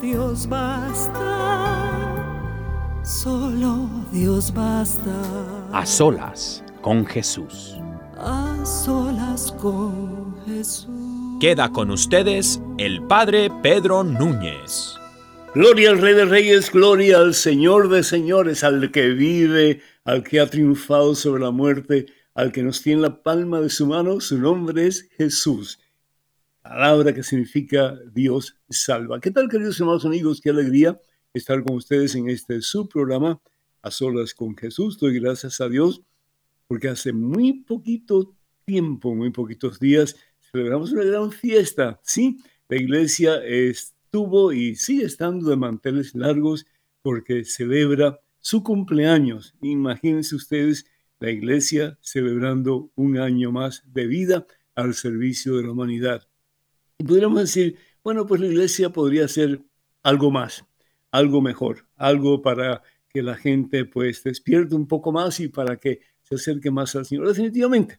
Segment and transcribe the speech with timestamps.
[0.00, 1.22] Dios basta,
[3.04, 5.12] solo Dios basta.
[5.72, 7.76] A solas con Jesús.
[8.16, 11.38] A solas con Jesús.
[11.38, 14.94] Queda con ustedes el Padre Pedro Núñez.
[15.54, 20.40] Gloria al Rey de Reyes, gloria al Señor de Señores, al que vive, al que
[20.40, 24.20] ha triunfado sobre la muerte, al que nos tiene en la palma de su mano.
[24.20, 25.78] Su nombre es Jesús.
[26.62, 29.18] Palabra que significa Dios salva.
[29.18, 30.42] ¿Qué tal, queridos hermanos amigos?
[30.42, 31.00] Qué alegría
[31.32, 33.40] estar con ustedes en este su programa,
[33.80, 34.98] A Solas con Jesús.
[34.98, 36.02] Doy gracias a Dios
[36.66, 40.16] porque hace muy poquito tiempo, muy poquitos días,
[40.52, 41.98] celebramos una gran fiesta.
[42.04, 42.38] Sí,
[42.68, 46.66] la iglesia estuvo y sigue estando de manteles largos
[47.00, 49.54] porque celebra su cumpleaños.
[49.62, 50.84] Imagínense ustedes
[51.20, 56.29] la iglesia celebrando un año más de vida al servicio de la humanidad.
[57.00, 59.62] Y podríamos decir, bueno, pues la iglesia podría ser
[60.02, 60.66] algo más,
[61.10, 66.00] algo mejor, algo para que la gente pues despierte un poco más y para que
[66.20, 67.26] se acerque más al Señor.
[67.26, 67.98] Definitivamente.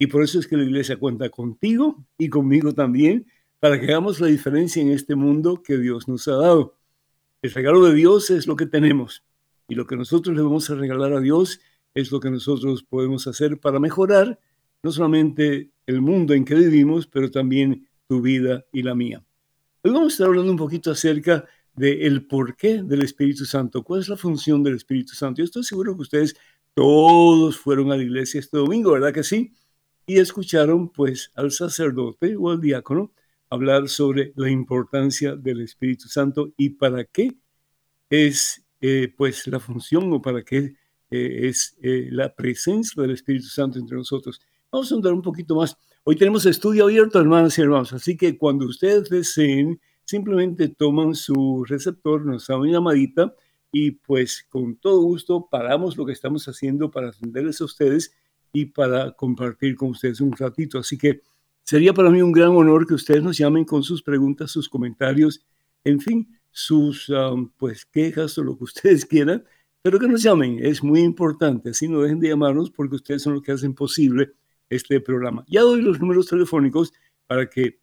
[0.00, 3.24] Y por eso es que la iglesia cuenta contigo y conmigo también
[3.60, 6.76] para que hagamos la diferencia en este mundo que Dios nos ha dado.
[7.42, 9.22] El regalo de Dios es lo que tenemos
[9.68, 11.60] y lo que nosotros le vamos a regalar a Dios
[11.94, 14.40] es lo que nosotros podemos hacer para mejorar
[14.82, 19.24] no solamente el mundo en que vivimos, pero también tu vida y la mía.
[19.84, 21.44] Hoy vamos a estar hablando un poquito acerca
[21.76, 25.38] del el porqué del Espíritu Santo, cuál es la función del Espíritu Santo.
[25.38, 26.34] Yo estoy seguro que ustedes
[26.74, 29.52] todos fueron a la iglesia este domingo, ¿verdad que sí?
[30.06, 33.12] Y escucharon pues al sacerdote o al diácono
[33.48, 37.36] hablar sobre la importancia del Espíritu Santo y para qué
[38.08, 40.74] es eh, pues la función o para qué
[41.12, 44.40] eh, es eh, la presencia del Espíritu Santo entre nosotros.
[44.72, 45.76] Vamos a andar un poquito más.
[46.02, 51.62] Hoy tenemos estudio abierto, hermanas y hermanos, así que cuando ustedes deseen, simplemente toman su
[51.66, 53.34] receptor, nos dan una llamadita
[53.70, 58.14] y pues con todo gusto paramos lo que estamos haciendo para atenderles a ustedes
[58.50, 60.78] y para compartir con ustedes un ratito.
[60.78, 61.20] Así que
[61.64, 65.44] sería para mí un gran honor que ustedes nos llamen con sus preguntas, sus comentarios,
[65.84, 69.44] en fin, sus um, pues quejas o lo que ustedes quieran,
[69.82, 73.34] pero que nos llamen, es muy importante, así no dejen de llamarnos porque ustedes son
[73.34, 74.32] los que hacen posible
[74.70, 75.44] este programa.
[75.48, 76.92] Ya doy los números telefónicos
[77.26, 77.80] para que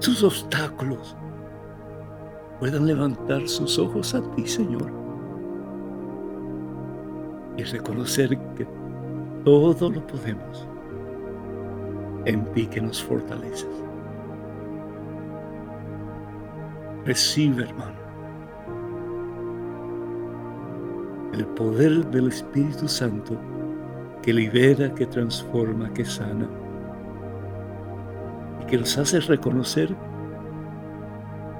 [0.00, 1.16] sus obstáculos,
[2.58, 4.92] puedan levantar sus ojos a ti, Señor,
[7.56, 8.66] y reconocer que
[9.44, 10.69] todo lo podemos
[12.24, 13.68] en ti que nos fortaleces.
[17.04, 17.98] Recibe, hermano,
[21.32, 23.36] el poder del Espíritu Santo
[24.22, 26.48] que libera, que transforma, que sana
[28.60, 29.96] y que nos hace reconocer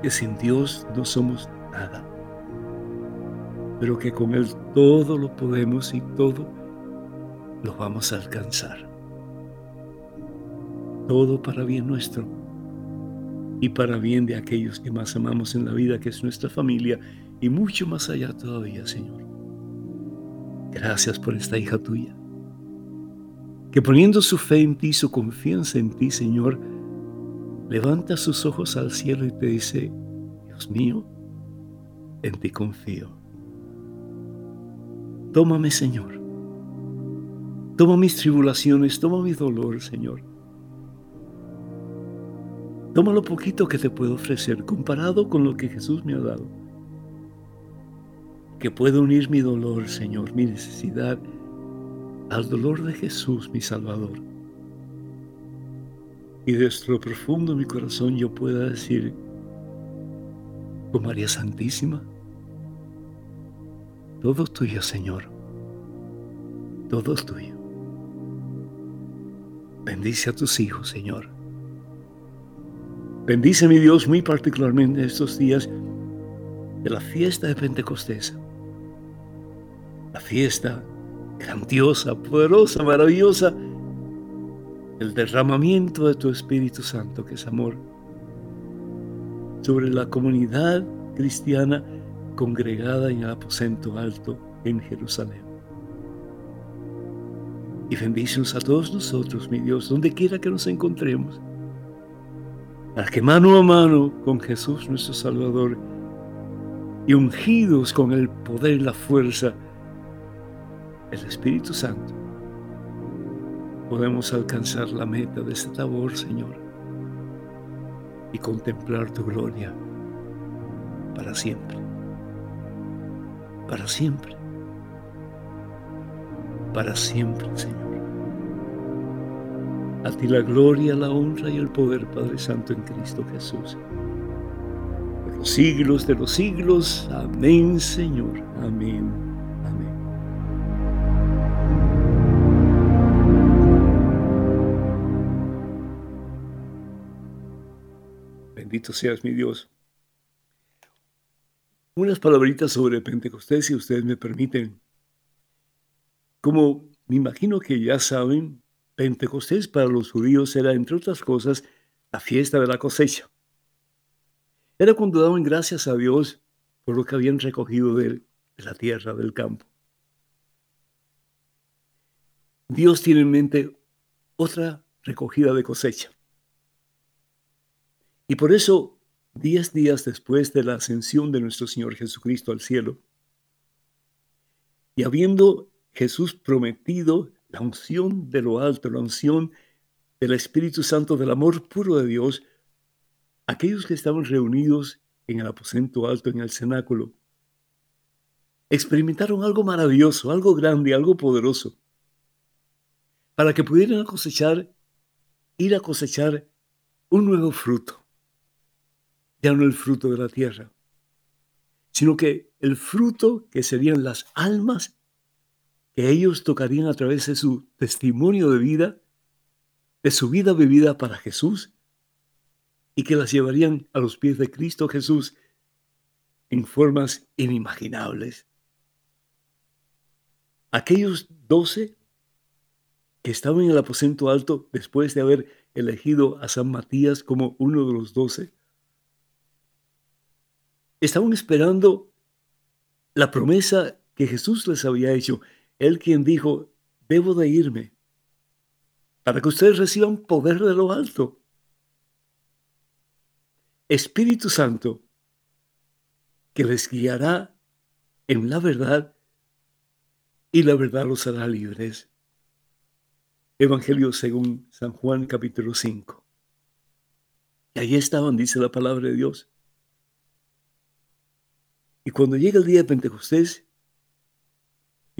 [0.02, 2.04] que sin Dios no somos nada,
[3.78, 6.46] pero que con Él todo lo podemos y todo
[7.62, 8.89] lo vamos a alcanzar
[11.10, 12.24] todo para bien nuestro
[13.60, 17.00] y para bien de aquellos que más amamos en la vida, que es nuestra familia,
[17.40, 19.20] y mucho más allá todavía, Señor.
[20.70, 22.14] Gracias por esta hija tuya,
[23.72, 26.60] que poniendo su fe en ti, su confianza en ti, Señor,
[27.68, 29.92] levanta sus ojos al cielo y te dice,
[30.46, 31.04] Dios mío,
[32.22, 33.10] en ti confío.
[35.32, 36.20] Tómame, Señor.
[37.76, 40.29] Toma mis tribulaciones, toma mi dolor, Señor.
[42.94, 46.46] Toma lo poquito que te puedo ofrecer comparado con lo que Jesús me ha dado.
[48.58, 51.18] Que puedo unir mi dolor, Señor, mi necesidad,
[52.30, 54.20] al dolor de Jesús, mi Salvador.
[56.46, 59.14] y desde lo profundo de mi corazón yo pueda decir,
[60.90, 62.02] con María Santísima,
[64.20, 65.24] todo tuyo, Señor,
[66.88, 67.54] todo tuyo.
[69.84, 71.28] Bendice a tus hijos, Señor.
[73.30, 75.70] Bendice, mi Dios, muy particularmente estos días
[76.82, 78.36] de la fiesta de Pentecostés.
[80.12, 80.82] La fiesta
[81.38, 83.54] grandiosa, poderosa, maravillosa,
[84.98, 87.76] el derramamiento de tu Espíritu Santo, que es amor,
[89.62, 90.84] sobre la comunidad
[91.14, 91.84] cristiana
[92.34, 95.42] congregada en el aposento alto en Jerusalén.
[97.90, 101.40] Y bendícenos a todos nosotros, mi Dios, donde quiera que nos encontremos,
[103.08, 105.78] que mano a mano con Jesús nuestro Salvador
[107.06, 109.54] y ungidos con el poder y la fuerza
[111.10, 112.14] el Espíritu Santo,
[113.88, 116.56] podemos alcanzar la meta de este labor, Señor,
[118.32, 119.72] y contemplar tu gloria
[121.14, 121.78] para siempre,
[123.68, 124.36] para siempre,
[126.72, 127.89] para siempre, Señor.
[130.04, 133.76] A ti la gloria, la honra y el poder, Padre Santo, en Cristo Jesús.
[135.24, 137.08] Por los siglos de los siglos.
[137.12, 138.42] Amén, Señor.
[138.62, 139.30] Amén.
[148.54, 149.68] Bendito seas mi Dios.
[151.94, 154.80] Unas palabritas sobre Pentecostés, si ustedes me permiten.
[156.40, 158.62] Como me imagino que ya saben,
[159.00, 161.64] Pentecostés para los judíos era, entre otras cosas,
[162.12, 163.30] la fiesta de la cosecha.
[164.78, 166.42] Era cuando daban gracias a Dios
[166.84, 169.64] por lo que habían recogido de, de la tierra, del campo.
[172.68, 173.80] Dios tiene en mente
[174.36, 176.10] otra recogida de cosecha.
[178.28, 178.98] Y por eso,
[179.32, 182.98] diez días después de la ascensión de nuestro Señor Jesucristo al cielo,
[184.94, 189.52] y habiendo Jesús prometido la unción de lo alto, la unción
[190.20, 192.42] del Espíritu Santo, del amor puro de Dios,
[193.46, 197.12] aquellos que estaban reunidos en el aposento alto, en el cenáculo,
[198.68, 201.76] experimentaron algo maravilloso, algo grande, algo poderoso,
[203.34, 204.70] para que pudieran cosechar,
[205.58, 206.46] ir a cosechar
[207.08, 208.04] un nuevo fruto.
[209.42, 210.70] Ya no el fruto de la tierra,
[211.90, 214.99] sino que el fruto que serían las almas
[215.94, 219.00] que ellos tocarían a través de su testimonio de vida,
[220.02, 221.72] de su vida vivida para Jesús,
[222.94, 225.34] y que las llevarían a los pies de Cristo Jesús
[226.50, 228.46] en formas inimaginables.
[230.70, 231.96] Aquellos doce
[233.22, 237.86] que estaban en el aposento alto después de haber elegido a San Matías como uno
[237.86, 238.52] de los doce,
[241.00, 242.10] estaban esperando
[243.14, 245.40] la promesa que Jesús les había hecho.
[245.80, 246.70] Él quien dijo,
[247.08, 247.92] debo de irme
[249.24, 251.40] para que ustedes reciban poder de lo alto.
[253.88, 255.02] Espíritu Santo,
[256.52, 257.54] que les guiará
[258.28, 259.16] en la verdad
[260.52, 262.10] y la verdad los hará libres.
[263.58, 266.24] Evangelio según San Juan capítulo 5.
[267.74, 269.48] Y ahí estaban, dice la palabra de Dios.
[272.04, 273.64] Y cuando llega el día de Pentecostés,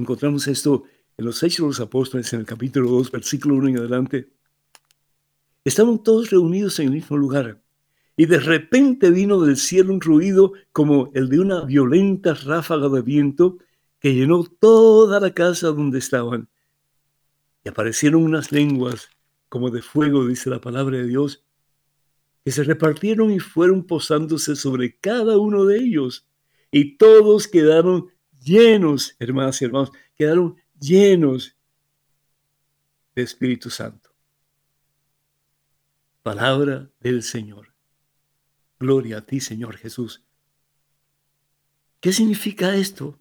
[0.00, 0.84] encontramos esto
[1.16, 4.28] en los Hechos de los Apóstoles, en el capítulo 2, versículo 1 en adelante.
[5.64, 7.60] Estaban todos reunidos en el mismo lugar.
[8.16, 13.02] Y de repente vino del cielo un ruido como el de una violenta ráfaga de
[13.02, 13.58] viento
[13.98, 16.48] que llenó toda la casa donde estaban.
[17.64, 19.08] Y aparecieron unas lenguas
[19.48, 21.44] como de fuego, dice la palabra de Dios,
[22.44, 26.26] que se repartieron y fueron posándose sobre cada uno de ellos
[26.70, 28.10] y todos quedaron
[28.40, 31.57] llenos, hermanas y hermanos, quedaron llenos
[33.14, 34.11] de Espíritu Santo.
[36.22, 37.74] Palabra del Señor.
[38.79, 40.24] Gloria a ti, Señor Jesús.
[42.00, 43.20] ¿Qué significa esto?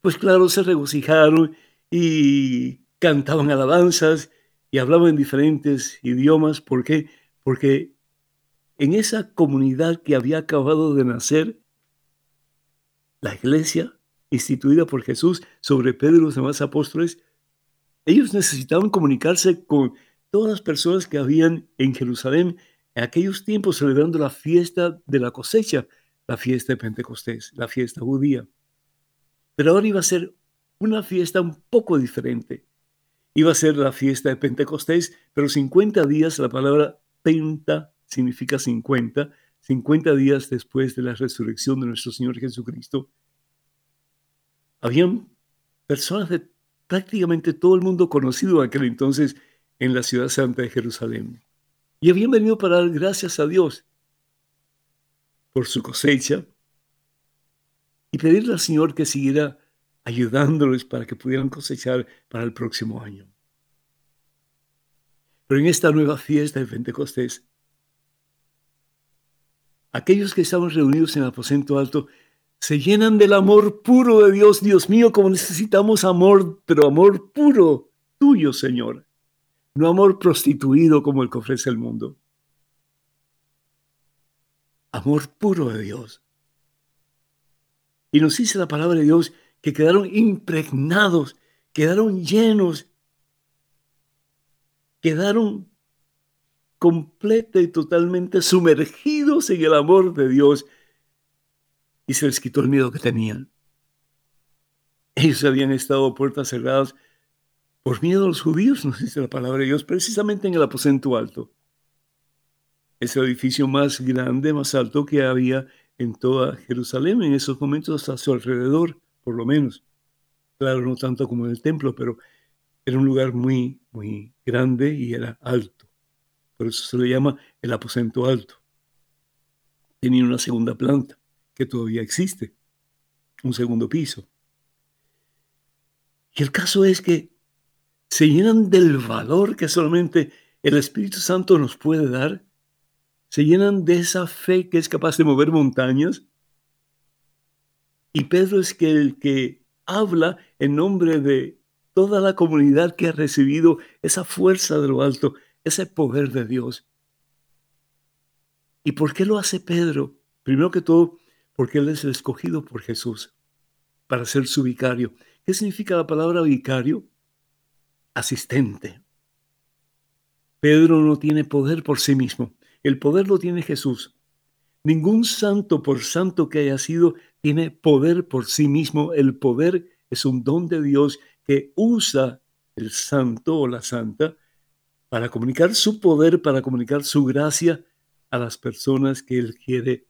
[0.00, 1.56] Pues claro, se regocijaron
[1.90, 4.30] y cantaban alabanzas
[4.70, 6.60] y hablaban en diferentes idiomas.
[6.60, 7.10] ¿Por qué?
[7.42, 7.92] Porque
[8.78, 11.58] en esa comunidad que había acabado de nacer,
[13.20, 13.92] la iglesia
[14.30, 17.18] instituida por Jesús sobre Pedro y los demás apóstoles,
[18.04, 19.94] ellos necesitaban comunicarse con
[20.30, 22.56] todas las personas que habían en Jerusalén
[22.94, 25.86] en aquellos tiempos celebrando la fiesta de la cosecha,
[26.26, 28.46] la fiesta de Pentecostés, la fiesta judía.
[29.54, 30.34] Pero ahora iba a ser
[30.78, 32.66] una fiesta un poco diferente.
[33.34, 39.30] Iba a ser la fiesta de Pentecostés, pero 50 días, la palabra penta significa 50,
[39.68, 43.10] 50 días después de la resurrección de nuestro Señor Jesucristo,
[44.80, 45.28] habían
[45.86, 46.48] personas de
[46.86, 49.36] prácticamente todo el mundo conocido aquel entonces
[49.78, 51.44] en la ciudad santa de Jerusalén.
[52.00, 53.84] Y habían venido para dar gracias a Dios
[55.52, 56.46] por su cosecha
[58.10, 59.58] y pedirle al Señor que siguiera
[60.04, 63.30] ayudándoles para que pudieran cosechar para el próximo año.
[65.46, 67.46] Pero en esta nueva fiesta de Pentecostés,
[69.92, 72.06] aquellos que estaban reunidos en el aposento alto
[72.60, 74.62] se llenan del amor puro de Dios.
[74.62, 79.06] Dios mío, como necesitamos amor, pero amor puro tuyo, Señor.
[79.74, 82.16] No amor prostituido como el que ofrece el mundo.
[84.90, 86.22] Amor puro de Dios.
[88.10, 91.36] Y nos dice la palabra de Dios que quedaron impregnados,
[91.72, 92.86] quedaron llenos,
[95.00, 95.67] quedaron
[96.78, 100.66] completa y totalmente sumergidos en el amor de Dios
[102.06, 103.50] y se les quitó el miedo que tenían.
[105.14, 106.94] Ellos habían estado puertas cerradas
[107.82, 111.16] por miedo a los judíos, nos dice la palabra de Dios, precisamente en el aposento
[111.16, 111.50] alto.
[113.00, 115.66] Es el edificio más grande, más alto que había
[115.98, 119.84] en toda Jerusalén en esos momentos a su alrededor, por lo menos.
[120.58, 122.18] Claro, no tanto como en el templo, pero
[122.84, 125.77] era un lugar muy, muy grande y era alto.
[126.58, 128.56] Por eso se le llama el aposento alto.
[130.00, 131.16] Tenía una segunda planta
[131.54, 132.52] que todavía existe,
[133.44, 134.28] un segundo piso.
[136.34, 137.30] Y el caso es que
[138.10, 140.32] se llenan del valor que solamente
[140.64, 142.44] el Espíritu Santo nos puede dar,
[143.28, 146.24] se llenan de esa fe que es capaz de mover montañas.
[148.12, 151.60] Y Pedro es que el que habla en nombre de
[151.94, 155.34] toda la comunidad que ha recibido esa fuerza de lo alto,
[155.68, 156.86] ese poder de Dios.
[158.84, 160.16] ¿Y por qué lo hace Pedro?
[160.42, 161.18] Primero que todo,
[161.54, 163.34] porque Él es el escogido por Jesús
[164.08, 165.14] para ser su vicario.
[165.44, 167.04] ¿Qué significa la palabra vicario?
[168.14, 169.00] Asistente.
[170.60, 172.54] Pedro no tiene poder por sí mismo.
[172.82, 174.16] El poder lo tiene Jesús.
[174.82, 179.12] Ningún santo, por santo que haya sido, tiene poder por sí mismo.
[179.12, 182.40] El poder es un don de Dios que usa
[182.74, 184.36] el santo o la santa
[185.08, 187.84] para comunicar su poder, para comunicar su gracia
[188.30, 190.06] a las personas que Él quiere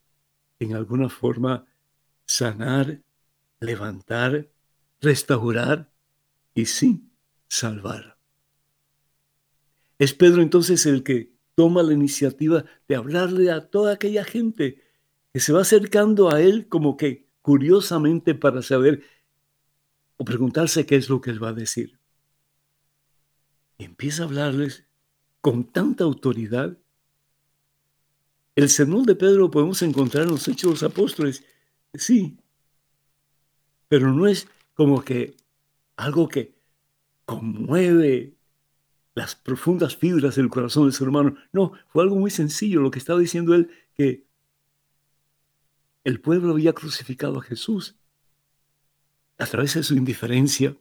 [0.59, 1.67] en alguna forma
[2.25, 3.03] sanar,
[3.61, 4.49] levantar,
[5.01, 5.91] restaurar
[6.55, 7.09] y sí,
[7.49, 8.19] salvar.
[9.99, 14.83] Es Pedro entonces el que toma la iniciativa de hablarle a toda aquella gente
[15.33, 19.03] que se va acercando a él como que curiosamente para saber
[20.17, 21.99] o preguntarse qué es lo que él va a decir.
[23.77, 24.88] Y empieza a hablarles
[25.41, 26.77] con tanta autoridad
[28.59, 31.45] el sermón de Pedro lo podemos encontrar en los Hechos de los Apóstoles,
[31.95, 32.37] sí,
[33.87, 35.37] pero no es como que
[35.97, 36.59] algo que
[37.25, 38.35] conmueve
[39.15, 41.37] las profundas fibras del corazón del ser humano.
[41.53, 44.25] No, fue algo muy sencillo lo que estaba diciendo él, que
[46.03, 47.95] el pueblo había crucificado a Jesús
[49.39, 50.77] a través de su indiferencia,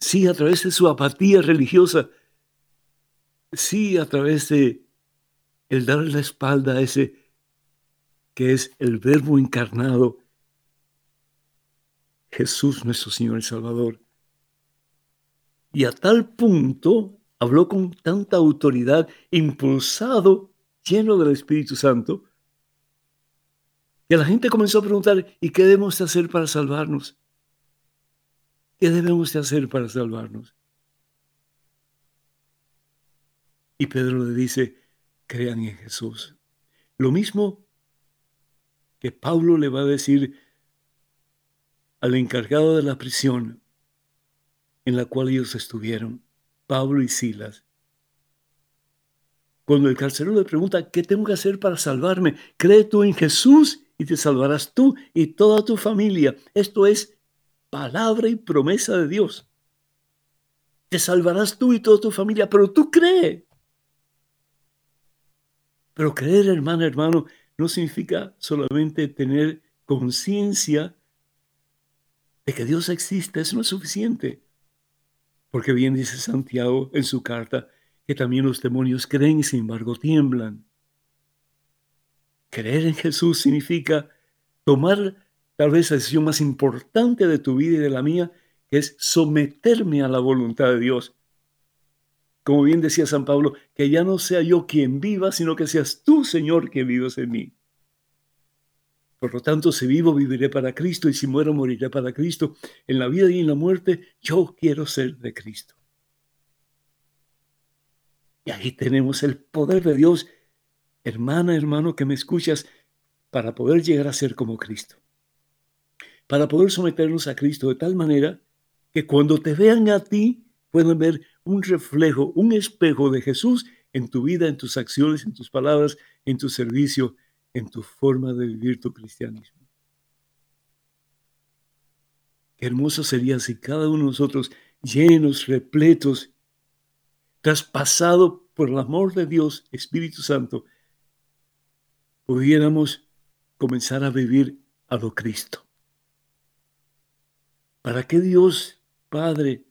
[0.00, 2.10] sí, a través de su apatía religiosa,
[3.52, 4.84] sí, a través de
[5.68, 7.14] el darle la espalda a ese
[8.34, 10.18] que es el verbo encarnado,
[12.30, 14.00] Jesús nuestro Señor y Salvador.
[15.72, 20.50] Y a tal punto habló con tanta autoridad, impulsado,
[20.84, 22.24] lleno del Espíritu Santo,
[24.08, 27.16] que la gente comenzó a preguntar, ¿y qué debemos de hacer para salvarnos?
[28.78, 30.54] ¿Qué debemos de hacer para salvarnos?
[33.80, 34.76] Y Pedro le dice,
[35.26, 36.36] crean en Jesús.
[36.98, 37.64] Lo mismo
[38.98, 40.38] que Pablo le va a decir
[42.02, 43.62] al encargado de la prisión
[44.84, 46.22] en la cual ellos estuvieron,
[46.66, 47.64] Pablo y Silas.
[49.64, 52.36] Cuando el carcelero le pregunta, ¿qué tengo que hacer para salvarme?
[52.58, 56.36] Cree tú en Jesús y te salvarás tú y toda tu familia.
[56.52, 57.16] Esto es
[57.70, 59.48] palabra y promesa de Dios.
[60.90, 63.46] Te salvarás tú y toda tu familia, pero tú cree.
[66.00, 67.26] Pero creer, hermano, hermano,
[67.58, 70.96] no significa solamente tener conciencia
[72.46, 73.42] de que Dios existe.
[73.42, 74.42] Eso no es suficiente.
[75.50, 77.68] Porque bien dice Santiago en su carta
[78.06, 80.64] que también los demonios creen y sin embargo tiemblan.
[82.48, 84.08] Creer en Jesús significa
[84.64, 85.16] tomar
[85.56, 88.32] tal vez la decisión más importante de tu vida y de la mía,
[88.68, 91.14] que es someterme a la voluntad de Dios
[92.50, 96.02] como bien decía San Pablo, que ya no sea yo quien viva, sino que seas
[96.02, 97.52] tú, Señor, quien vivas en mí.
[99.20, 102.56] Por lo tanto, si vivo, viviré para Cristo y si muero, moriré para Cristo.
[102.88, 105.76] En la vida y en la muerte, yo quiero ser de Cristo.
[108.44, 110.26] Y ahí tenemos el poder de Dios,
[111.04, 112.66] hermana, hermano, que me escuchas,
[113.30, 114.96] para poder llegar a ser como Cristo.
[116.26, 118.40] Para poder someternos a Cristo de tal manera
[118.92, 124.08] que cuando te vean a ti, puedan ver un reflejo, un espejo de Jesús en
[124.08, 127.16] tu vida, en tus acciones, en tus palabras, en tu servicio,
[127.54, 129.60] en tu forma de vivir tu cristianismo.
[132.56, 136.30] Qué hermoso sería si cada uno de nosotros, llenos, repletos,
[137.40, 140.64] traspasado por el amor de Dios, Espíritu Santo,
[142.26, 143.08] pudiéramos
[143.56, 145.66] comenzar a vivir a lo Cristo.
[147.82, 149.64] ¿Para qué Dios Padre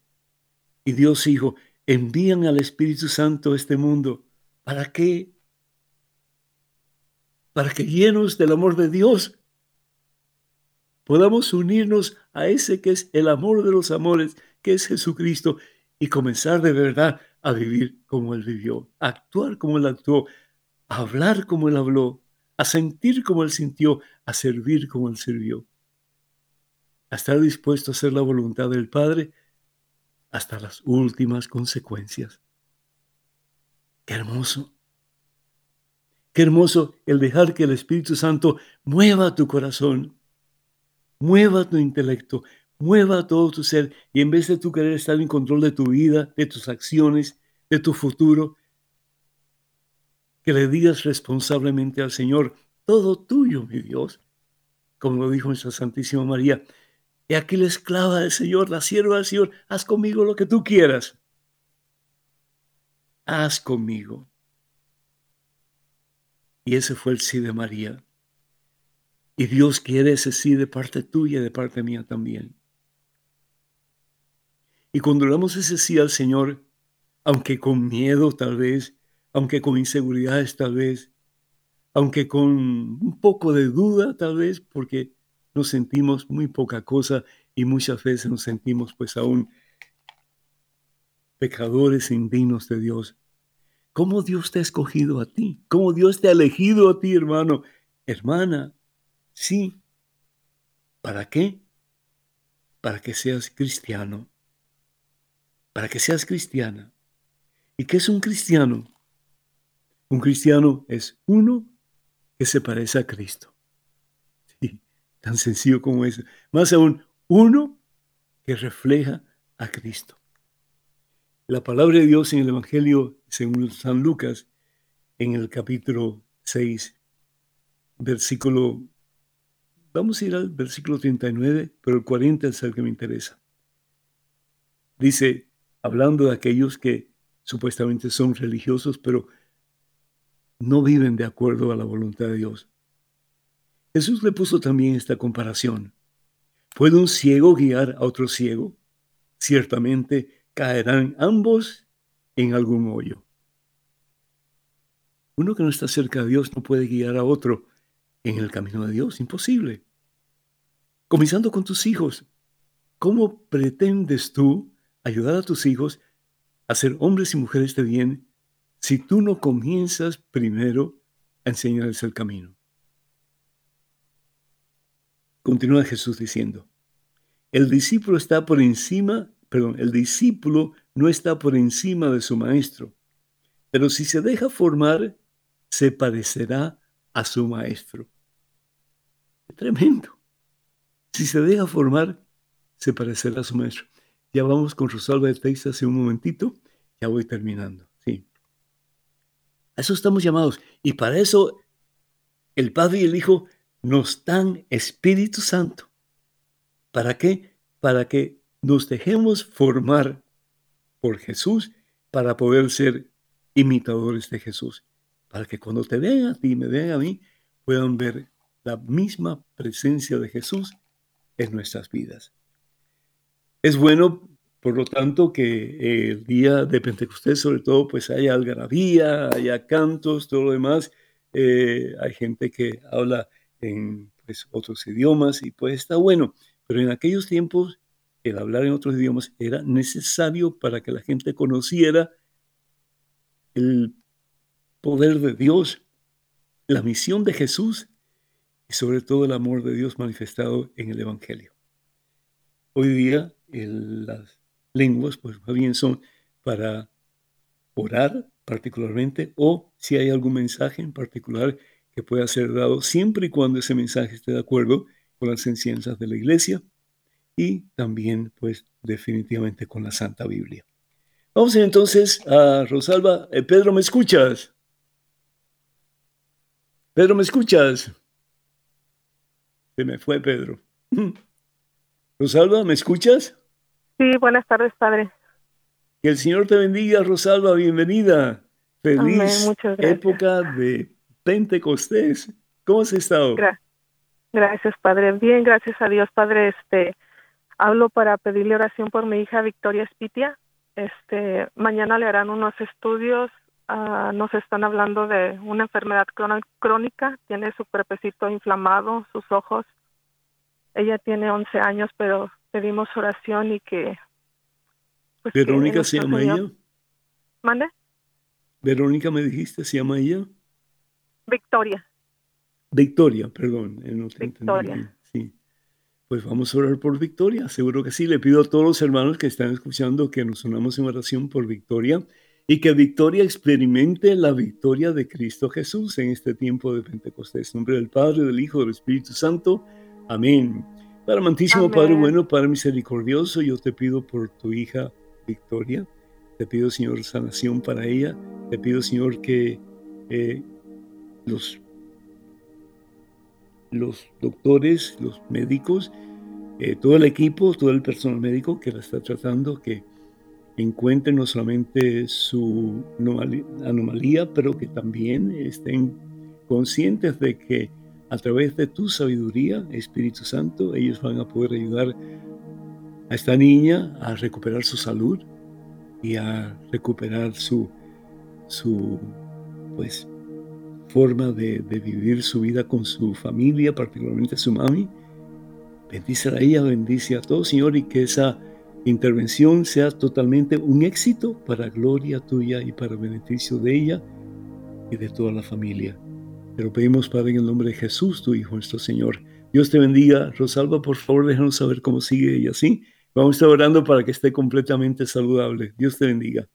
[0.90, 4.26] y Dios Hijo envían al Espíritu Santo a este mundo?
[4.64, 5.32] ¿Para qué?
[7.54, 9.40] Para que llenos del amor de Dios
[11.04, 15.58] podamos unirnos a ese que es el amor de los amores, que es Jesucristo,
[16.00, 20.28] y comenzar de verdad a vivir como Él vivió, a actuar como Él actuó,
[20.88, 22.22] a hablar como Él habló,
[22.58, 25.66] a sentir como Él sintió, a servir como Él sirvió,
[27.10, 29.34] a estar dispuesto a hacer la voluntad del Padre
[30.32, 32.40] hasta las últimas consecuencias.
[34.06, 34.74] Qué hermoso.
[36.34, 40.16] Qué hermoso el dejar que el Espíritu Santo mueva tu corazón,
[41.20, 42.44] mueva tu intelecto,
[42.78, 45.88] mueva todo tu ser y en vez de tú querer estar en control de tu
[45.88, 47.40] vida, de tus acciones,
[47.70, 48.56] de tu futuro,
[50.44, 54.22] que le digas responsablemente al Señor, todo tuyo, mi Dios,
[54.98, 56.64] como lo dijo nuestra Santísima María,
[57.30, 60.64] y aquí la esclava del Señor, la sierva del Señor, haz conmigo lo que tú
[60.64, 61.20] quieras.
[63.24, 64.28] Haz conmigo.
[66.66, 68.04] Y ese fue el sí de María.
[69.38, 72.56] Y Dios quiere ese sí de parte tuya y de parte mía también.
[74.92, 76.66] Y cuando damos ese sí al Señor,
[77.24, 78.96] aunque con miedo tal vez,
[79.34, 81.12] aunque con inseguridades tal vez,
[81.94, 85.14] aunque con un poco de duda tal vez, porque
[85.54, 87.24] nos sentimos muy poca cosa
[87.56, 89.50] y muchas veces nos sentimos pues aún
[91.38, 93.16] pecadores indignos de Dios.
[93.94, 95.64] ¿Cómo Dios te ha escogido a ti?
[95.68, 97.64] ¿Cómo Dios te ha elegido a ti, hermano?
[98.06, 98.74] Hermana,
[99.34, 99.82] sí.
[101.02, 101.60] ¿Para qué?
[102.82, 104.30] Para que seas cristiano
[105.80, 106.92] para que seas cristiana.
[107.78, 108.92] ¿Y qué es un cristiano?
[110.10, 111.66] Un cristiano es uno
[112.38, 113.54] que se parece a Cristo.
[115.22, 116.22] Tan sencillo como eso.
[116.52, 117.78] Más aún, uno
[118.46, 119.24] que refleja
[119.58, 120.18] a Cristo.
[121.48, 124.48] La palabra de Dios en el Evangelio, según San Lucas,
[125.18, 126.96] en el capítulo 6,
[127.98, 128.82] versículo,
[129.94, 133.40] vamos a ir al versículo 39, pero el 40 es el que me interesa.
[134.98, 135.48] Dice,
[135.82, 137.10] hablando de aquellos que
[137.44, 139.28] supuestamente son religiosos, pero
[140.60, 142.69] no viven de acuerdo a la voluntad de Dios.
[143.94, 145.94] Jesús le puso también esta comparación.
[146.76, 148.76] ¿Puede un ciego guiar a otro ciego?
[149.40, 151.88] Ciertamente caerán ambos
[152.36, 153.24] en algún hoyo.
[155.36, 157.66] Uno que no está cerca de Dios no puede guiar a otro
[158.24, 159.84] en el camino de Dios, imposible.
[161.08, 162.26] Comenzando con tus hijos,
[163.00, 164.72] ¿cómo pretendes tú
[165.04, 166.00] ayudar a tus hijos
[166.68, 168.28] a ser hombres y mujeres de bien
[168.80, 171.02] si tú no comienzas primero
[171.44, 172.56] a enseñarles el camino.
[175.50, 176.68] Continúa Jesús diciendo,
[177.52, 182.94] el discípulo está por encima, perdón, el discípulo no está por encima de su maestro,
[183.72, 185.18] pero si se deja formar,
[185.72, 186.80] se parecerá
[187.14, 188.08] a su maestro.
[189.56, 190.20] Tremendo.
[191.14, 192.24] Si se deja formar,
[192.78, 193.86] se parecerá a su maestro.
[194.32, 196.54] Ya vamos con Rosalba de Texas hace un momentito.
[197.02, 197.88] Ya voy terminando.
[198.06, 198.24] Sí.
[199.76, 200.62] A eso estamos llamados.
[200.84, 201.58] Y para eso
[202.56, 203.48] el Padre y el Hijo
[203.82, 205.90] nos dan Espíritu Santo.
[206.92, 207.54] ¿Para qué?
[207.80, 210.22] Para que nos dejemos formar
[211.00, 211.72] por Jesús
[212.12, 213.10] para poder ser
[213.54, 214.84] imitadores de Jesús.
[215.28, 217.22] Para que cuando te vean a ti y me vean a mí,
[217.66, 218.30] puedan ver
[218.64, 220.74] la misma presencia de Jesús
[221.38, 222.34] en nuestras vidas.
[223.62, 224.28] Es bueno,
[224.60, 230.28] por lo tanto, que el día de Pentecostés, sobre todo, pues haya algarabía, haya cantos,
[230.28, 230.92] todo lo demás.
[231.34, 233.30] Eh, hay gente que habla
[233.62, 236.34] en pues, otros idiomas y pues está bueno.
[236.68, 237.80] Pero en aquellos tiempos,
[238.24, 242.12] el hablar en otros idiomas era necesario para que la gente conociera
[243.56, 243.96] el
[244.82, 245.82] poder de Dios,
[246.68, 247.90] la misión de Jesús
[248.68, 251.52] y sobre todo el amor de Dios manifestado en el Evangelio.
[252.74, 254.40] Hoy día las
[254.74, 256.02] lenguas pues más bien son
[256.44, 256.90] para
[257.74, 261.58] orar particularmente o si hay algún mensaje en particular
[261.96, 264.86] que pueda ser dado siempre y cuando ese mensaje esté de acuerdo
[265.18, 266.62] con las enseñanzas de la iglesia
[267.36, 270.66] y también pues definitivamente con la Santa Biblia.
[271.34, 273.28] Vamos entonces a Rosalba.
[273.32, 274.54] Eh, Pedro, ¿me escuchas?
[276.94, 277.92] Pedro, ¿me escuchas?
[279.76, 280.60] Se me fue Pedro.
[282.20, 283.38] Rosalba, ¿me escuchas?
[283.98, 285.10] Sí, buenas tardes, padre.
[286.02, 288.44] Que el Señor te bendiga, Rosalba, bienvenida.
[288.82, 290.92] Feliz época de
[291.30, 292.34] Pentecostés.
[292.66, 293.36] ¿Cómo has estado?
[294.34, 295.12] gracias, padre.
[295.14, 296.50] Bien, gracias a Dios, padre.
[296.50, 296.96] Este,
[297.58, 300.38] hablo para pedirle oración por mi hija Victoria Spitia.
[300.76, 303.32] Este, mañana le harán unos estudios.
[303.68, 306.08] Uh, nos están hablando de una enfermedad
[306.60, 307.20] crónica.
[307.28, 309.66] Tiene su cuerpecito inflamado, sus ojos
[310.74, 313.98] ella tiene 11 años, pero pedimos oración y que...
[315.22, 316.50] Pues, ¿Verónica se llama ella?
[317.42, 317.68] ¿Mande?
[318.62, 320.26] ¿Verónica me dijiste, se llama ella?
[321.30, 321.86] Victoria.
[322.72, 323.82] Victoria, perdón.
[323.84, 324.96] Eh, Victoria.
[325.12, 325.34] Sí.
[326.08, 328.08] Pues vamos a orar por Victoria, seguro que sí.
[328.08, 331.46] Le pido a todos los hermanos que están escuchando que nos unamos en oración por
[331.46, 332.04] Victoria
[332.48, 337.54] y que Victoria experimente la victoria de Cristo Jesús en este tiempo de Pentecostés.
[337.54, 339.64] En nombre del Padre, del Hijo, del Espíritu Santo.
[340.08, 340.66] Amén.
[341.06, 344.92] Para amantísimo Padre bueno, Padre misericordioso, yo te pido por tu hija
[345.28, 345.88] Victoria.
[346.40, 348.16] Te pido, Señor, sanación para ella.
[348.50, 349.60] Te pido, Señor, que
[350.10, 350.42] eh,
[351.30, 351.60] los,
[353.72, 355.92] los doctores, los médicos,
[356.60, 359.84] eh, todo el equipo, todo el personal médico que la está tratando, que
[360.58, 362.84] encuentren no solamente su
[363.64, 365.94] anomalía, pero que también estén
[366.48, 367.70] conscientes de que
[368.10, 371.96] a través de tu sabiduría, Espíritu Santo, ellos van a poder ayudar
[373.10, 375.20] a esta niña a recuperar su salud
[376.02, 377.70] y a recuperar su,
[378.48, 379.00] su
[379.76, 380.08] pues,
[380.90, 384.90] forma de, vivir su vida con su familia, particularmente su mami.
[385.92, 388.38] Bendice a ella, bendice a todos, Señor, y que esa
[388.86, 394.02] intervención sea totalmente un éxito para gloria tuya y para beneficio de ella
[394.92, 395.98] y de toda la familia.
[396.58, 399.20] Te lo pedimos, Padre, en el nombre de Jesús, tu Hijo, nuestro Señor.
[399.54, 400.32] Dios te bendiga.
[400.38, 402.84] Rosalba, por favor, déjanos saber cómo sigue ella, ¿sí?
[403.16, 405.74] Vamos a estar orando para que esté completamente saludable.
[405.78, 406.48] Dios te bendiga.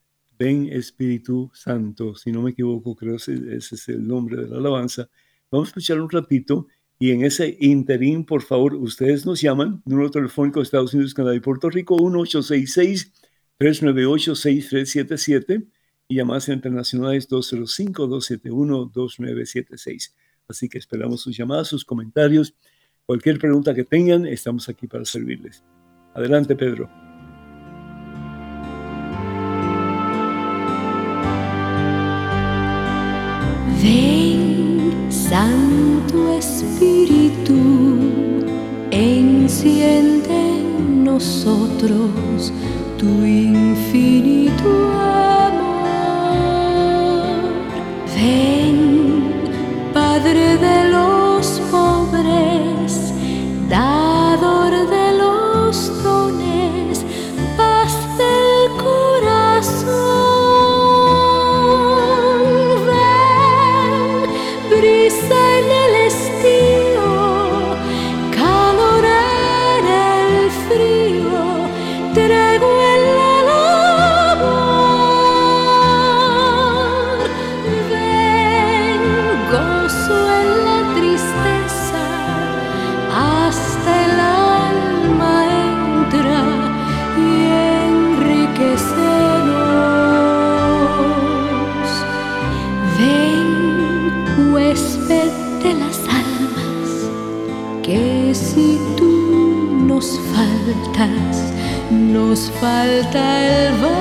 [0.42, 2.16] Ven Espíritu Santo.
[2.16, 5.08] Si no me equivoco, creo que ese es el nombre de la alabanza.
[5.52, 6.66] Vamos a escuchar un ratito
[6.98, 11.36] y en ese interín, por favor, ustedes nos llaman, número telefónico de Estados Unidos, Canadá
[11.36, 13.14] y Puerto Rico, 1866
[13.60, 15.68] 398-6377
[16.08, 20.16] y llamadas internacionales 205-271-2976.
[20.48, 22.56] Así que esperamos sus llamadas, sus comentarios.
[23.06, 25.64] Cualquier pregunta que tengan, estamos aquí para servirles.
[26.16, 27.11] Adelante, Pedro.
[33.82, 37.58] Ven, Santo Espíritu,
[38.92, 42.54] enciende en nosotros
[43.00, 45.11] tu infinito
[102.32, 104.01] nos falta el valor.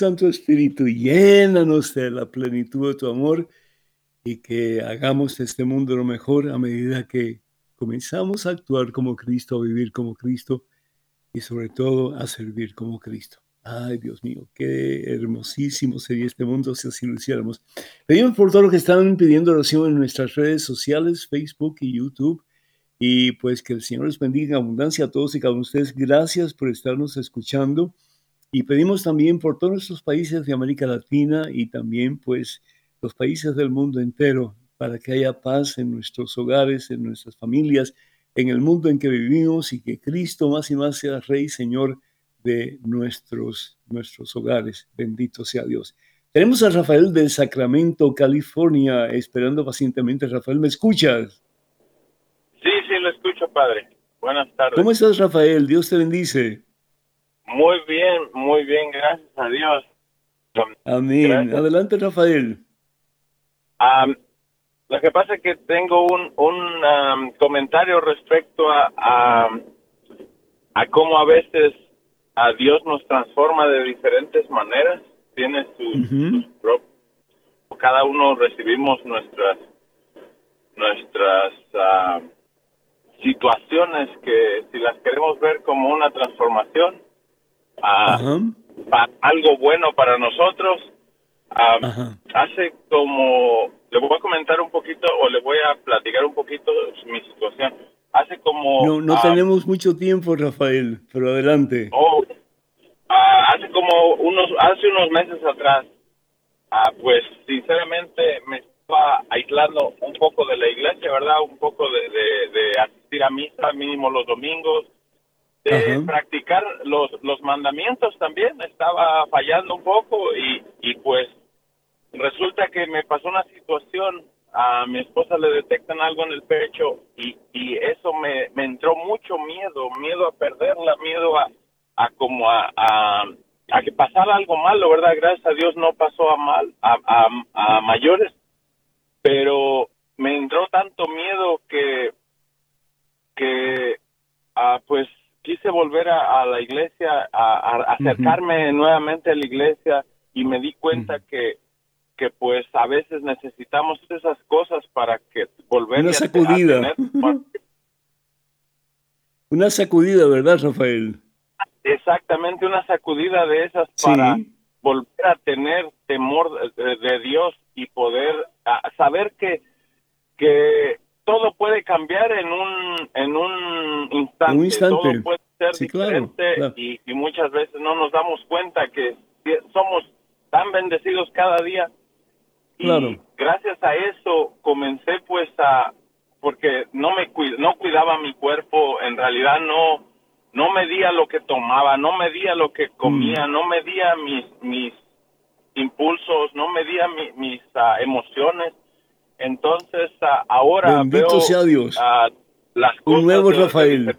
[0.00, 3.50] Santo Espíritu, llénanos de la plenitud de tu amor
[4.24, 7.42] y que hagamos este mundo lo mejor a medida que
[7.76, 10.64] comenzamos a actuar como Cristo, a vivir como Cristo
[11.34, 13.42] y sobre todo a servir como Cristo.
[13.62, 17.60] Ay, Dios mío, qué hermosísimo sería este mundo si así lo hiciéramos.
[18.06, 22.42] Pedimos por todos los que están pidiendo oración en nuestras redes sociales, Facebook y YouTube.
[22.98, 25.68] Y pues que el Señor les bendiga en abundancia a todos y cada uno de
[25.68, 25.94] ustedes.
[25.94, 27.92] Gracias por estarnos escuchando.
[28.52, 32.62] Y pedimos también por todos nuestros países de América Latina y también pues
[33.00, 37.94] los países del mundo entero para que haya paz en nuestros hogares, en nuestras familias,
[38.34, 41.98] en el mundo en que vivimos y que Cristo más y más sea Rey, Señor
[42.42, 44.88] de nuestros, nuestros hogares.
[44.96, 45.94] Bendito sea Dios.
[46.32, 50.26] Tenemos a Rafael del Sacramento, California, esperando pacientemente.
[50.26, 51.42] Rafael, ¿me escuchas?
[52.62, 53.88] Sí, sí, lo escucho, padre.
[54.20, 54.74] Buenas tardes.
[54.76, 55.66] ¿Cómo estás, Rafael?
[55.66, 56.62] Dios te bendice.
[57.54, 59.84] Muy bien, muy bien, gracias a Dios.
[60.84, 61.28] Amén.
[61.28, 61.54] Gracias.
[61.54, 62.58] Adelante, Rafael.
[63.78, 64.16] Am,
[64.88, 69.48] lo que pasa es que tengo un, un am, comentario respecto a, a,
[70.74, 71.74] a cómo a veces
[72.34, 75.02] a Dios nos transforma de diferentes maneras.
[75.34, 76.30] Tiene sus, Ujú.
[76.30, 79.58] sus prop- cada uno recibimos nuestras
[80.76, 81.52] nuestras
[83.22, 87.02] situaciones que si las queremos ver como una transformación
[88.90, 90.80] pa- algo bueno para nosotros.
[91.52, 92.16] Ajá.
[92.32, 96.70] hace como, le voy a comentar un poquito o le voy a platicar un poquito
[97.06, 97.74] mi situación.
[98.12, 98.86] Hace como...
[98.86, 101.90] No, no ah, tenemos mucho tiempo, Rafael, pero adelante.
[101.92, 102.22] oh,
[103.08, 105.86] hace como unos, hace unos meses atrás,
[107.00, 111.40] pues sinceramente me estaba aislando un poco de la iglesia, ¿verdad?
[111.42, 114.86] Un poco de, de, de asistir a misa mínimo los domingos,
[115.64, 116.06] de Ajá.
[116.06, 121.28] practicar los, los mandamientos también, estaba fallando un poco y, y pues
[122.12, 127.04] resulta que me pasó una situación, a mi esposa le detectan algo en el pecho
[127.16, 131.48] y, y eso me, me entró mucho miedo, miedo a perderla, miedo a,
[131.96, 133.24] a como a, a,
[133.70, 135.12] a que pasara algo malo, ¿verdad?
[135.16, 138.32] Gracias a Dios no pasó a mal, a, a, a mayores,
[139.22, 142.10] pero me entró tanto miedo que,
[143.36, 143.96] que
[144.56, 145.06] ah, pues
[145.42, 150.60] quise volver a, a la iglesia, a, a acercarme nuevamente a la iglesia y me
[150.60, 151.58] di cuenta que
[152.16, 156.94] que pues a veces necesitamos esas cosas para que volver Una a- a sacudida.
[156.94, 157.40] tener-
[159.48, 161.16] Una sacudida, ¿verdad, Rafael?
[161.82, 164.06] exactamente una sacudida de esas Sí.
[164.06, 164.36] para
[164.82, 168.34] volver a tener temor de, de Dios y poder
[168.66, 169.62] ah, saber que
[170.36, 174.96] que todo puede cambiar en un en un instante, un instante.
[174.96, 176.74] todo puede ser Sí, diferente claro.
[176.76, 179.16] Y, y muchas veces no nos damos cuenta que
[179.72, 180.04] somos
[180.50, 181.90] tan bendecidos cada día
[182.78, 183.16] y Claro.
[183.36, 185.92] gracias a eso comencé pues a
[186.40, 190.08] porque no me cuid- no cuidaba mi cuerpo en realidad no
[190.52, 193.52] no medía lo que tomaba no medía lo que comía Mm.
[193.52, 194.94] no medía mis mis
[195.74, 198.72] impulsos no medía mi- mis ah, emociones
[199.40, 201.96] entonces ah, ahora Bendito veo sea Dios.
[202.00, 202.28] ah,
[202.74, 204.06] las Un nuevo Rafael.
[204.06, 204.18] manera.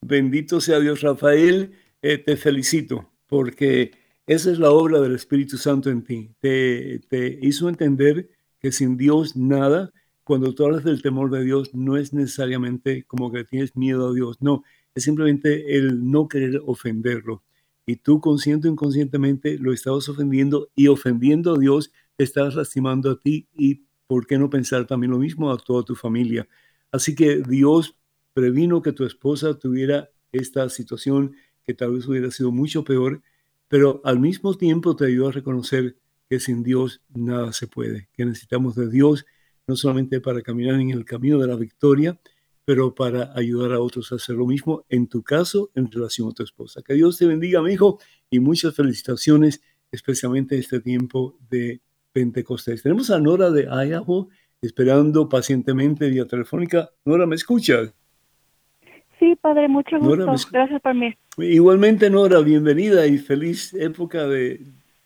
[0.00, 1.72] bendito sea Dios, Rafael,
[2.02, 3.92] eh, te felicito porque
[4.26, 6.30] esa es la obra del Espíritu Santo en ti.
[6.40, 8.28] Te, te hizo entender
[8.60, 9.92] que sin Dios nada,
[10.24, 14.12] cuando tú hablas del temor de Dios, no es necesariamente como que tienes miedo a
[14.14, 14.62] Dios, no,
[14.94, 17.42] es simplemente el no querer ofenderlo.
[17.86, 23.18] Y tú consciente o inconscientemente lo estabas ofendiendo y ofendiendo a Dios, estabas lastimando a
[23.18, 26.48] ti y por qué no pensar también lo mismo a toda tu familia.
[26.90, 27.96] Así que Dios
[28.32, 33.22] previno que tu esposa tuviera esta situación que tal vez hubiera sido mucho peor,
[33.68, 35.96] pero al mismo tiempo te ayudó a reconocer
[36.28, 39.26] que sin Dios nada se puede, que necesitamos de Dios
[39.66, 42.20] no solamente para caminar en el camino de la victoria,
[42.64, 46.32] pero para ayudar a otros a hacer lo mismo, en tu caso, en relación a
[46.32, 46.82] tu esposa.
[46.82, 49.60] Que Dios te bendiga, mi hijo, y muchas felicitaciones,
[49.92, 51.80] especialmente en este tiempo de
[52.12, 52.82] Pentecostés.
[52.82, 54.28] Tenemos a Nora de Idaho
[54.62, 56.90] esperando pacientemente vía telefónica.
[57.04, 57.94] Nora, ¿me escuchas?
[59.18, 60.50] Sí, padre, mucho gusto.
[60.50, 61.14] Gracias por mí.
[61.38, 64.60] Igualmente, Nora, bienvenida y feliz época de,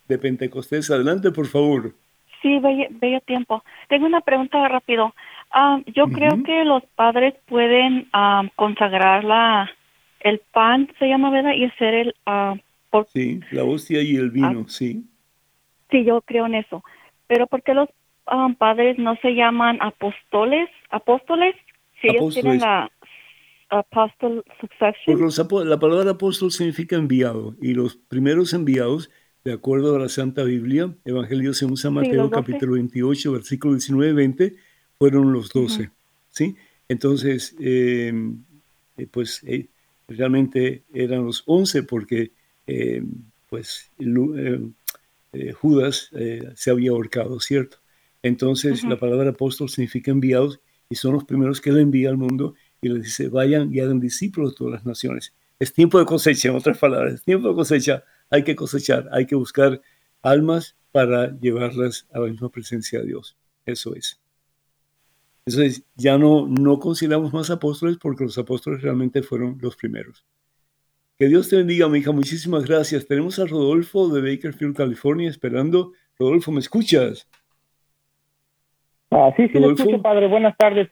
[0.09, 0.91] de Pentecostés.
[0.91, 1.95] Adelante, por favor.
[2.43, 3.65] Sí, bello, tiempo.
[3.89, 5.15] Tengo una pregunta rápido.
[5.51, 9.71] Ah, yo creo que los padres pueden ah, consagrar la,
[10.21, 11.53] el pan, se llama, ¿verdad?
[11.55, 12.15] Y hacer el...
[12.27, 15.05] Uh, sí, la hostia y el vino, sí.
[15.91, 16.85] Sí, yo creo en eso.
[17.27, 17.89] Pero ¿por qué los
[18.59, 20.69] padres no se llaman apóstoles?
[20.91, 21.55] ¿Apóstoles?
[22.01, 22.91] Si ellos tienen la
[23.71, 25.69] apostle succession.
[25.69, 29.11] la palabra apóstol significa enviado y los primeros enviados,
[29.45, 34.57] de acuerdo a la Santa Biblia, Evangelio según San Mateo, capítulo 28, versículo 19-20,
[34.99, 35.91] fueron los doce.
[36.31, 36.57] ¿sí?
[36.89, 38.43] Entonces, em,
[38.97, 39.69] eh, pues eh,
[40.09, 42.33] realmente eran los once porque
[42.67, 43.11] em,
[43.51, 43.93] pues
[45.35, 46.11] eh, Judas
[46.55, 47.79] se había ahorcado, ¿cierto?
[48.23, 52.55] Entonces, la palabra apóstol significa enviados y son los primeros que le envía al mundo
[52.81, 55.35] y les dice, vayan y hagan discípulos de todas las naciones.
[55.59, 59.27] Es tiempo de cosecha, en otras palabras, es tiempo de cosecha, hay que cosechar, hay
[59.27, 59.81] que buscar
[60.23, 63.37] almas para llevarlas a la misma presencia de Dios.
[63.67, 64.21] Eso es.
[65.47, 70.25] Entonces ya no, no consideramos más apóstoles porque los apóstoles realmente fueron los primeros.
[71.19, 72.13] Que Dios te bendiga, mi hija.
[72.13, 73.07] Muchísimas gracias.
[73.07, 75.93] Tenemos a Rodolfo de Bakerfield, California, esperando.
[76.19, 77.29] Rodolfo, ¿me escuchas?
[79.11, 80.27] Ah, sí, sí, escucho, padre.
[80.27, 80.89] Buenas tardes.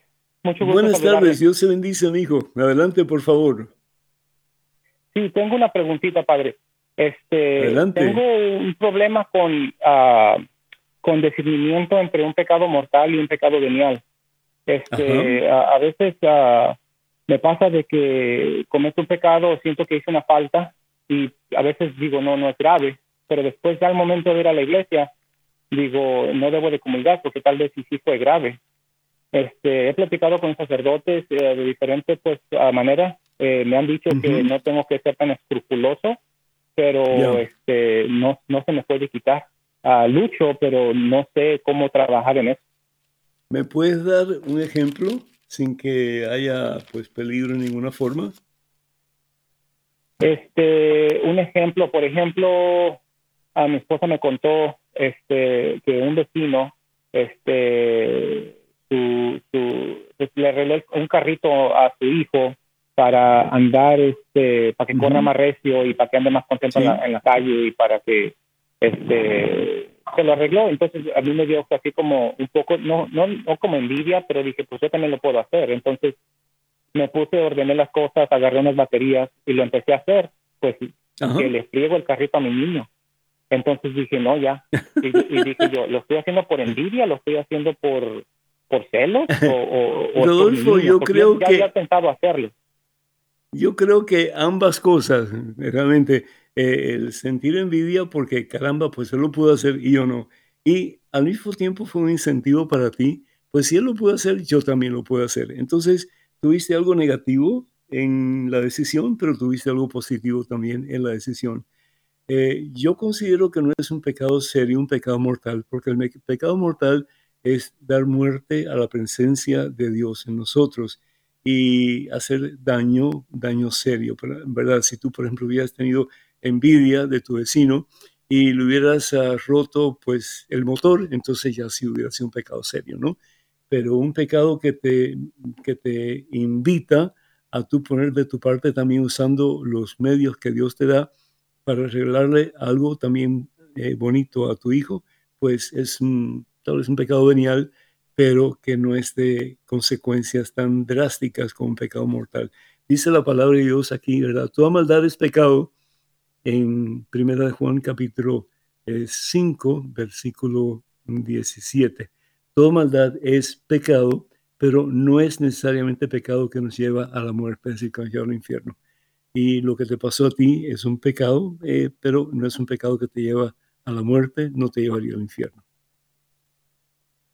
[0.61, 2.41] Buenas tardes, Dios se bendice, hijo.
[2.57, 3.69] Adelante, por favor.
[5.15, 6.57] Sí, tengo una preguntita, padre.
[6.97, 8.23] Este, Tengo
[8.59, 10.45] un problema con, uh,
[11.01, 14.03] con discernimiento entre un pecado mortal y un pecado venial.
[14.67, 16.75] Este, a, veces uh,
[17.27, 20.75] me pasa de que cometo un pecado, siento que hice una falta
[21.09, 24.49] y a veces digo, no, no es grave, pero después ya al momento de ir
[24.49, 25.13] a la iglesia,
[25.71, 28.61] digo, no debo de comulgar porque tal vez sí, sí fue grave.
[29.31, 32.39] Este, he platicado con sacerdotes eh, de diferentes pues,
[32.73, 33.17] maneras.
[33.39, 36.19] Eh, me han dicho que no tengo que ser tan escrupuloso,
[36.75, 39.47] pero este, no, no se me puede quitar.
[39.83, 42.61] a lucho, pero no sé cómo trabajar en eso.
[43.49, 45.09] ¿Me puedes dar un ejemplo
[45.53, 48.33] sin que haya pues peligro en ninguna forma?
[50.19, 52.99] Este, un ejemplo, por ejemplo,
[53.53, 56.75] a mi esposa me contó este que un vecino
[57.13, 58.57] este
[58.89, 59.43] su,
[60.17, 62.55] pues, le arregló un carrito a su hijo
[62.95, 67.13] para andar, este, para que corra más recio y para que ande más contento en,
[67.13, 68.35] la, calle y para que,
[68.81, 70.69] este, se lo arregló.
[70.69, 74.43] Entonces a mí me dio así como un poco, no, no, no como envidia, pero
[74.43, 75.71] dije, pues yo también lo puedo hacer.
[75.71, 76.15] Entonces
[76.95, 80.31] me puse, ordené las cosas, agarré unas baterías y lo empecé a hacer.
[80.61, 82.89] Pues que le friego el carrito a mi niño.
[83.51, 84.65] Entonces dije, no, ya.
[85.03, 87.07] Y, y, dije yo, ¿lo estoy haciendo por envidia?
[87.07, 88.25] ¿Lo estoy haciendo por,
[88.73, 92.51] por celos o, Rodolfo, yo creo que ya pensado hacerlo.
[93.53, 95.29] Yo creo que ambas cosas,
[95.59, 96.25] realmente,
[96.57, 100.29] eh, el sentir envidia porque caramba, pues él lo pudo hacer y yo no.
[100.65, 104.43] Y al mismo tiempo fue un incentivo para ti, pues si él lo pudo hacer,
[104.43, 105.53] yo también lo puedo hacer.
[105.53, 106.09] Entonces,
[106.41, 111.67] tuviste algo negativo en la decisión, pero tuviste algo positivo también en la decisión.
[112.29, 116.57] Eh, yo considero que no es un pecado serio, un pecado mortal, porque el pecado
[116.57, 117.07] mortal
[117.43, 121.01] es dar muerte a la presencia de Dios en nosotros
[121.45, 124.17] y hacer daño, daño serio.
[124.47, 124.83] ¿Verdad?
[124.83, 126.09] Si tú, por ejemplo, hubieras tenido
[126.43, 127.89] envidia de tu vecino
[128.29, 132.63] y le hubieras ah, roto pues el motor, entonces ya sí hubiera sido un pecado
[132.63, 133.19] serio, ¿no?
[133.69, 135.17] Pero un pecado que te,
[135.63, 137.15] que te invita
[137.51, 141.13] a tú poner de tu parte también usando los medios que Dios te da
[141.65, 145.05] para arreglarle algo también eh, bonito a tu hijo,
[145.39, 147.71] pues es un tal vez un pecado venial,
[148.15, 152.51] pero que no es de consecuencias tan drásticas como un pecado mortal.
[152.89, 154.49] Dice la palabra de Dios aquí, ¿verdad?
[154.49, 155.73] Toda maldad es pecado
[156.45, 158.49] en 1 Juan capítulo
[158.87, 162.11] 5, eh, versículo 17.
[162.55, 164.27] Toda maldad es pecado,
[164.59, 168.11] pero no es necesariamente pecado que nos lleva a la muerte, es decir, que nos
[168.11, 168.77] lleva al infierno.
[169.35, 172.67] Y lo que te pasó a ti es un pecado, eh, pero no es un
[172.67, 175.63] pecado que te lleva a la muerte, no te llevaría al infierno.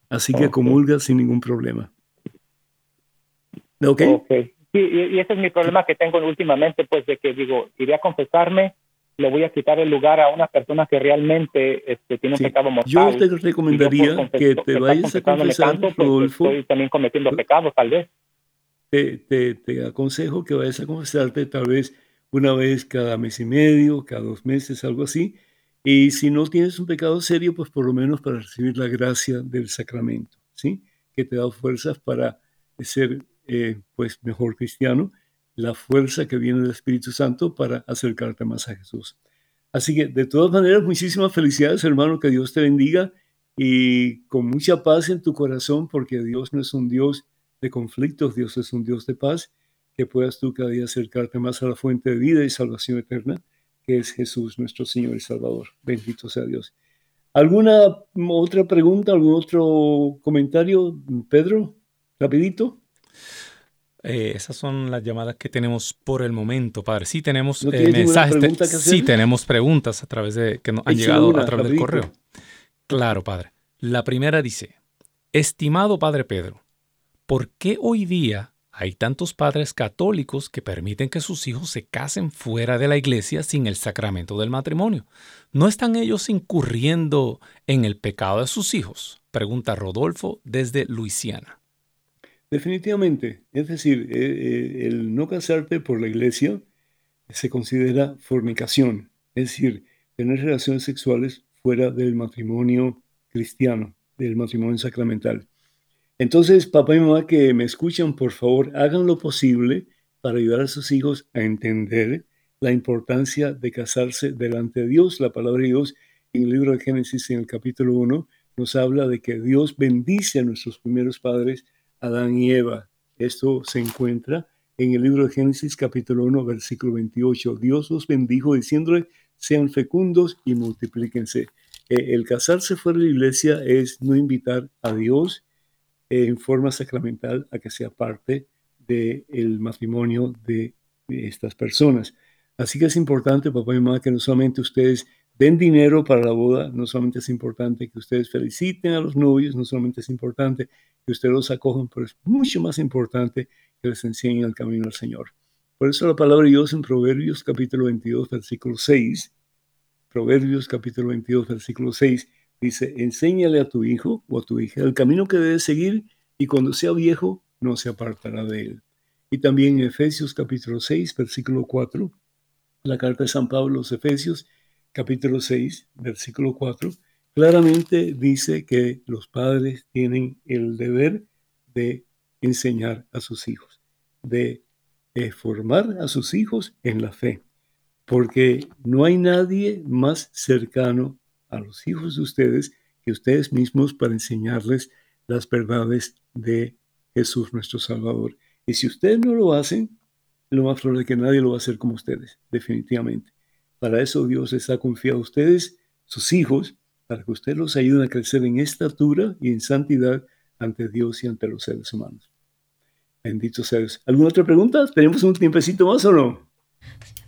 [0.08, 1.92] Así que comulga sin ningún problema.
[3.86, 4.02] ¿Ok?
[4.72, 8.00] Sí, y, ese es mi problema que tengo últimamente, pues de que digo, iré a
[8.00, 8.74] confesarme,
[9.18, 12.70] le voy a quitar el lugar a una persona que realmente este, tiene un pecado
[12.70, 13.18] mortal.
[13.18, 16.46] Yo te recomendaría que te vayas a confesar, pues, Rodolfo.
[16.46, 18.08] estoy también cometiendo pecados, tal vez.
[18.90, 21.94] Te, te, te, aconsejo que vayas a confesarte tal vez
[22.30, 25.34] una vez cada mes y medio, cada dos meses, algo así.
[25.82, 29.40] Y si no tienes un pecado serio, pues por lo menos para recibir la gracia
[29.40, 30.82] del sacramento, ¿sí?
[31.12, 32.38] Que te da fuerzas para
[32.78, 35.10] ser eh, pues mejor cristiano,
[35.58, 39.18] la fuerza que viene del Espíritu Santo para acercarte más a Jesús.
[39.72, 43.12] Así que de todas maneras, muchísimas felicidades hermano, que Dios te bendiga
[43.56, 47.26] y con mucha paz en tu corazón, porque Dios no es un Dios
[47.60, 49.52] de conflictos, Dios es un Dios de paz,
[49.94, 53.42] que puedas tú cada día acercarte más a la fuente de vida y salvación eterna,
[53.82, 55.70] que es Jesús, nuestro Señor y Salvador.
[55.82, 56.72] Bendito sea Dios.
[57.32, 57.96] ¿Alguna
[58.28, 60.96] otra pregunta, algún otro comentario,
[61.28, 61.74] Pedro?
[62.20, 62.80] Rapidito.
[64.02, 67.04] Eh, esas son las llamadas que tenemos por el momento, padre.
[67.04, 71.44] Sí tenemos eh, mensajes, sí tenemos preguntas a través de que nos han llegado a
[71.44, 72.12] través del correo.
[72.86, 73.52] Claro, padre.
[73.78, 74.76] La primera dice:
[75.32, 76.62] Estimado padre Pedro,
[77.26, 82.30] ¿por qué hoy día hay tantos padres católicos que permiten que sus hijos se casen
[82.30, 85.06] fuera de la iglesia sin el sacramento del matrimonio?
[85.50, 89.22] ¿No están ellos incurriendo en el pecado de sus hijos?
[89.32, 91.57] Pregunta Rodolfo desde Luisiana.
[92.50, 93.42] Definitivamente.
[93.52, 96.60] Es decir, eh, eh, el no casarte por la iglesia
[97.28, 99.84] se considera fornicación, es decir,
[100.16, 105.46] tener relaciones sexuales fuera del matrimonio cristiano, del matrimonio sacramental.
[106.18, 109.86] Entonces, papá y mamá que me escuchan, por favor, hagan lo posible
[110.20, 112.24] para ayudar a sus hijos a entender
[112.60, 115.20] la importancia de casarse delante de Dios.
[115.20, 115.94] La palabra de Dios
[116.32, 120.40] en el libro de Génesis, en el capítulo 1, nos habla de que Dios bendice
[120.40, 121.64] a nuestros primeros padres
[122.00, 122.88] Adán y Eva.
[123.18, 124.46] Esto se encuentra
[124.76, 127.56] en el libro de Génesis capítulo 1, versículo 28.
[127.56, 131.48] Dios los bendijo diciéndole, sean fecundos y multiplíquense.
[131.88, 135.44] Eh, el casarse fuera de la iglesia es no invitar a Dios
[136.10, 138.46] eh, en forma sacramental a que sea parte
[138.86, 140.74] del matrimonio de,
[141.08, 142.14] de estas personas.
[142.56, 145.06] Así que es importante, papá y mamá, que no solamente ustedes
[145.38, 149.54] den dinero para la boda, no solamente es importante que ustedes feliciten a los novios,
[149.54, 150.68] no solamente es importante
[151.06, 153.48] que ustedes los acojan, pero es mucho más importante
[153.80, 155.28] que les enseñen el camino al Señor.
[155.78, 159.32] Por eso la palabra de Dios en Proverbios capítulo 22, versículo 6,
[160.08, 162.28] Proverbios capítulo 22, versículo 6,
[162.60, 166.04] dice, enséñale a tu hijo o a tu hija el camino que debe seguir
[166.36, 168.82] y cuando sea viejo no se apartará de él.
[169.30, 172.10] Y también en Efesios capítulo 6, versículo 4,
[172.82, 174.46] la carta de San Pablo a los Efesios,
[174.92, 176.90] capítulo 6, versículo 4,
[177.34, 181.24] claramente dice que los padres tienen el deber
[181.74, 182.04] de
[182.40, 183.80] enseñar a sus hijos,
[184.22, 184.62] de
[185.36, 187.42] formar a sus hijos en la fe,
[188.04, 191.18] porque no hay nadie más cercano
[191.48, 192.72] a los hijos de ustedes
[193.04, 194.90] que ustedes mismos para enseñarles
[195.26, 196.76] las verdades de
[197.14, 198.36] Jesús nuestro Salvador.
[198.66, 199.98] Y si ustedes no lo hacen,
[200.50, 203.32] lo más probable es que nadie lo va a hacer como ustedes, definitivamente.
[203.78, 206.74] Para eso Dios les ha confiado a ustedes, sus hijos,
[207.06, 210.22] para que ustedes los ayuden a crecer en estatura y en santidad
[210.58, 212.28] ante Dios y ante los seres humanos.
[213.22, 214.00] Bendito seres.
[214.06, 214.86] ¿Alguna otra pregunta?
[214.94, 216.48] ¿Tenemos un tiempecito más o no?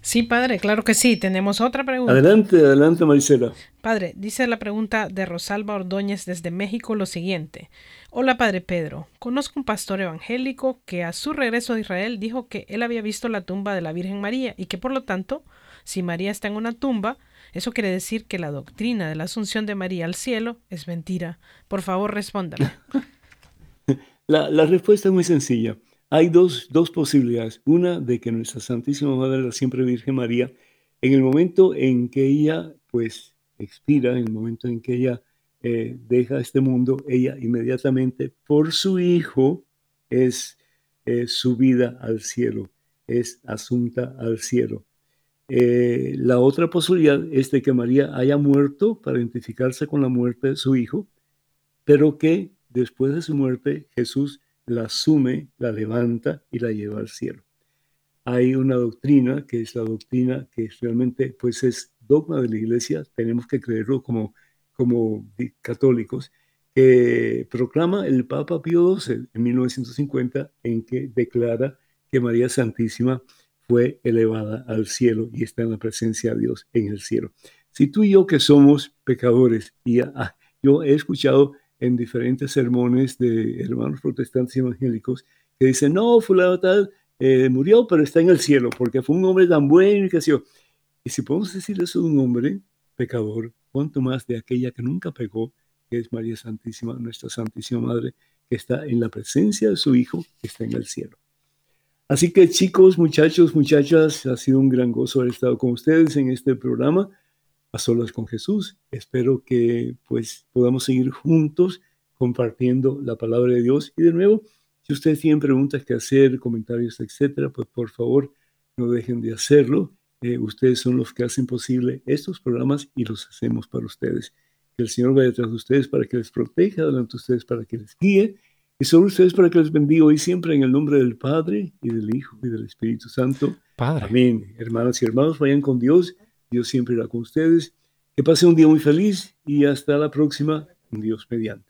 [0.02, 1.16] Sí, padre, claro que sí.
[1.16, 2.12] Tenemos otra pregunta.
[2.12, 3.52] Adelante, adelante, Marisela.
[3.82, 7.70] Padre, dice la pregunta de Rosalba Ordóñez desde México lo siguiente.
[8.10, 9.08] Hola, padre Pedro.
[9.18, 13.28] Conozco un pastor evangélico que a su regreso a Israel dijo que él había visto
[13.28, 15.44] la tumba de la Virgen María y que por lo tanto
[15.84, 17.18] si María está en una tumba,
[17.52, 21.38] eso quiere decir que la doctrina de la asunción de María al cielo es mentira.
[21.68, 22.70] Por favor, respóndame.
[24.26, 25.76] La, respuesta es muy sencilla.
[26.08, 27.62] Hay dos, dos, posibilidades.
[27.64, 30.52] Una de que nuestra Santísima Madre, la siempre Virgen María,
[31.00, 35.20] en el momento en que ella, pues, expira, en el momento en que ella
[35.62, 39.64] eh, deja este mundo, ella inmediatamente, por su Hijo,
[40.10, 40.56] es
[41.26, 42.70] subida al cielo,
[43.08, 44.84] es asunta al cielo.
[45.52, 50.48] Eh, la otra posibilidad es de que María haya muerto para identificarse con la muerte
[50.50, 51.08] de su hijo,
[51.84, 57.08] pero que después de su muerte Jesús la asume, la levanta y la lleva al
[57.08, 57.42] cielo.
[58.24, 63.02] hay una doctrina que es la doctrina que realmente pues es dogma de la iglesia,
[63.16, 64.34] tenemos que creerlo como,
[64.72, 65.26] como
[65.62, 66.30] católicos,
[66.74, 71.78] que proclama el Papa Pío XII en 1950 en que declara
[72.10, 73.22] que María Santísima
[73.70, 77.30] fue elevada al cielo y está en la presencia de Dios en el cielo.
[77.70, 83.16] Si tú y yo que somos pecadores, y ah, yo he escuchado en diferentes sermones
[83.16, 85.24] de hermanos protestantes evangélicos
[85.56, 86.90] que dicen, no, fulano tal
[87.20, 90.18] eh, murió, pero está en el cielo, porque fue un hombre tan bueno y que.
[91.04, 92.58] Y si podemos decir eso de un hombre
[92.96, 95.52] pecador, cuanto más de aquella que nunca pecó,
[95.88, 98.14] que es María Santísima, nuestra Santísima Madre,
[98.48, 101.20] que está en la presencia de su Hijo, que está en el cielo.
[102.10, 106.32] Así que chicos, muchachos, muchachas, ha sido un gran gozo haber estado con ustedes en
[106.32, 107.08] este programa,
[107.70, 108.76] A Solas con Jesús.
[108.90, 111.80] Espero que pues podamos seguir juntos
[112.14, 113.92] compartiendo la palabra de Dios.
[113.96, 114.42] Y de nuevo,
[114.82, 118.32] si ustedes tienen preguntas que hacer, comentarios, etcétera, pues por favor
[118.76, 119.92] no dejen de hacerlo.
[120.20, 124.34] Eh, ustedes son los que hacen posible estos programas y los hacemos para ustedes.
[124.76, 127.64] Que el Señor vaya detrás de ustedes para que les proteja, delante de ustedes para
[127.64, 128.34] que les guíe
[128.80, 131.88] y sobre ustedes para que les bendiga hoy siempre en el nombre del Padre y
[131.90, 133.54] del Hijo y del Espíritu Santo.
[133.76, 134.06] Padre.
[134.06, 134.54] Amén.
[134.58, 136.16] Hermanas y hermanos, vayan con Dios.
[136.50, 137.74] Dios siempre irá con ustedes.
[138.16, 140.66] Que pasen un día muy feliz y hasta la próxima.
[140.90, 141.69] Dios mediante.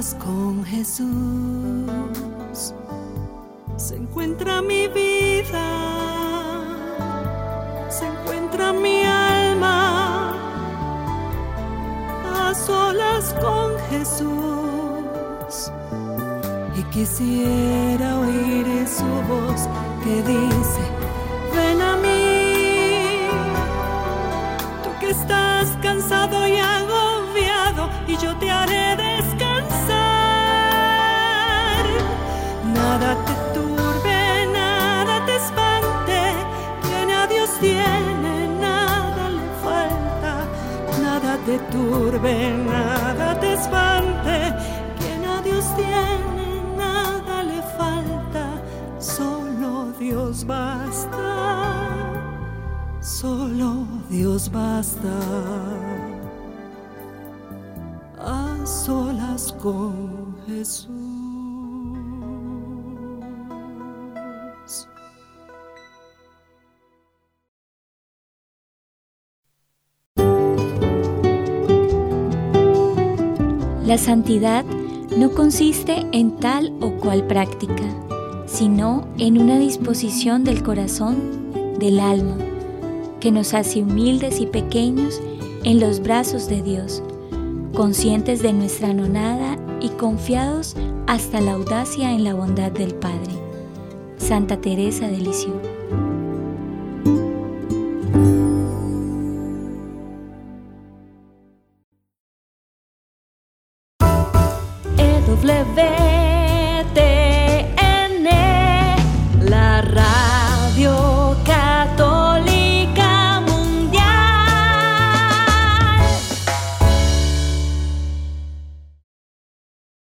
[0.00, 1.06] Con Jesús.
[3.76, 5.66] Se encuentra mi vida,
[7.90, 10.32] se encuentra mi alma.
[12.34, 15.70] A solas con Jesús.
[16.76, 19.68] Y quisiera oír su voz
[20.02, 20.82] que dice,
[21.54, 23.28] ven a mí,
[24.82, 26.56] tú que estás cansado y
[42.00, 42.34] turbe,
[42.66, 44.36] nada te espante,
[44.98, 48.44] quien a Dios tiene, nada le falta.
[48.98, 51.28] Solo Dios basta,
[53.00, 55.16] solo Dios basta.
[58.18, 61.29] A solas con Jesús.
[73.90, 74.64] La santidad
[75.16, 77.82] no consiste en tal o cual práctica,
[78.46, 81.16] sino en una disposición del corazón,
[81.80, 82.36] del alma,
[83.18, 85.20] que nos hace humildes y pequeños
[85.64, 87.02] en los brazos de Dios,
[87.74, 90.76] conscientes de nuestra nonada y confiados
[91.08, 93.32] hasta la audacia en la bondad del Padre.
[94.18, 95.79] Santa Teresa de Lisieux.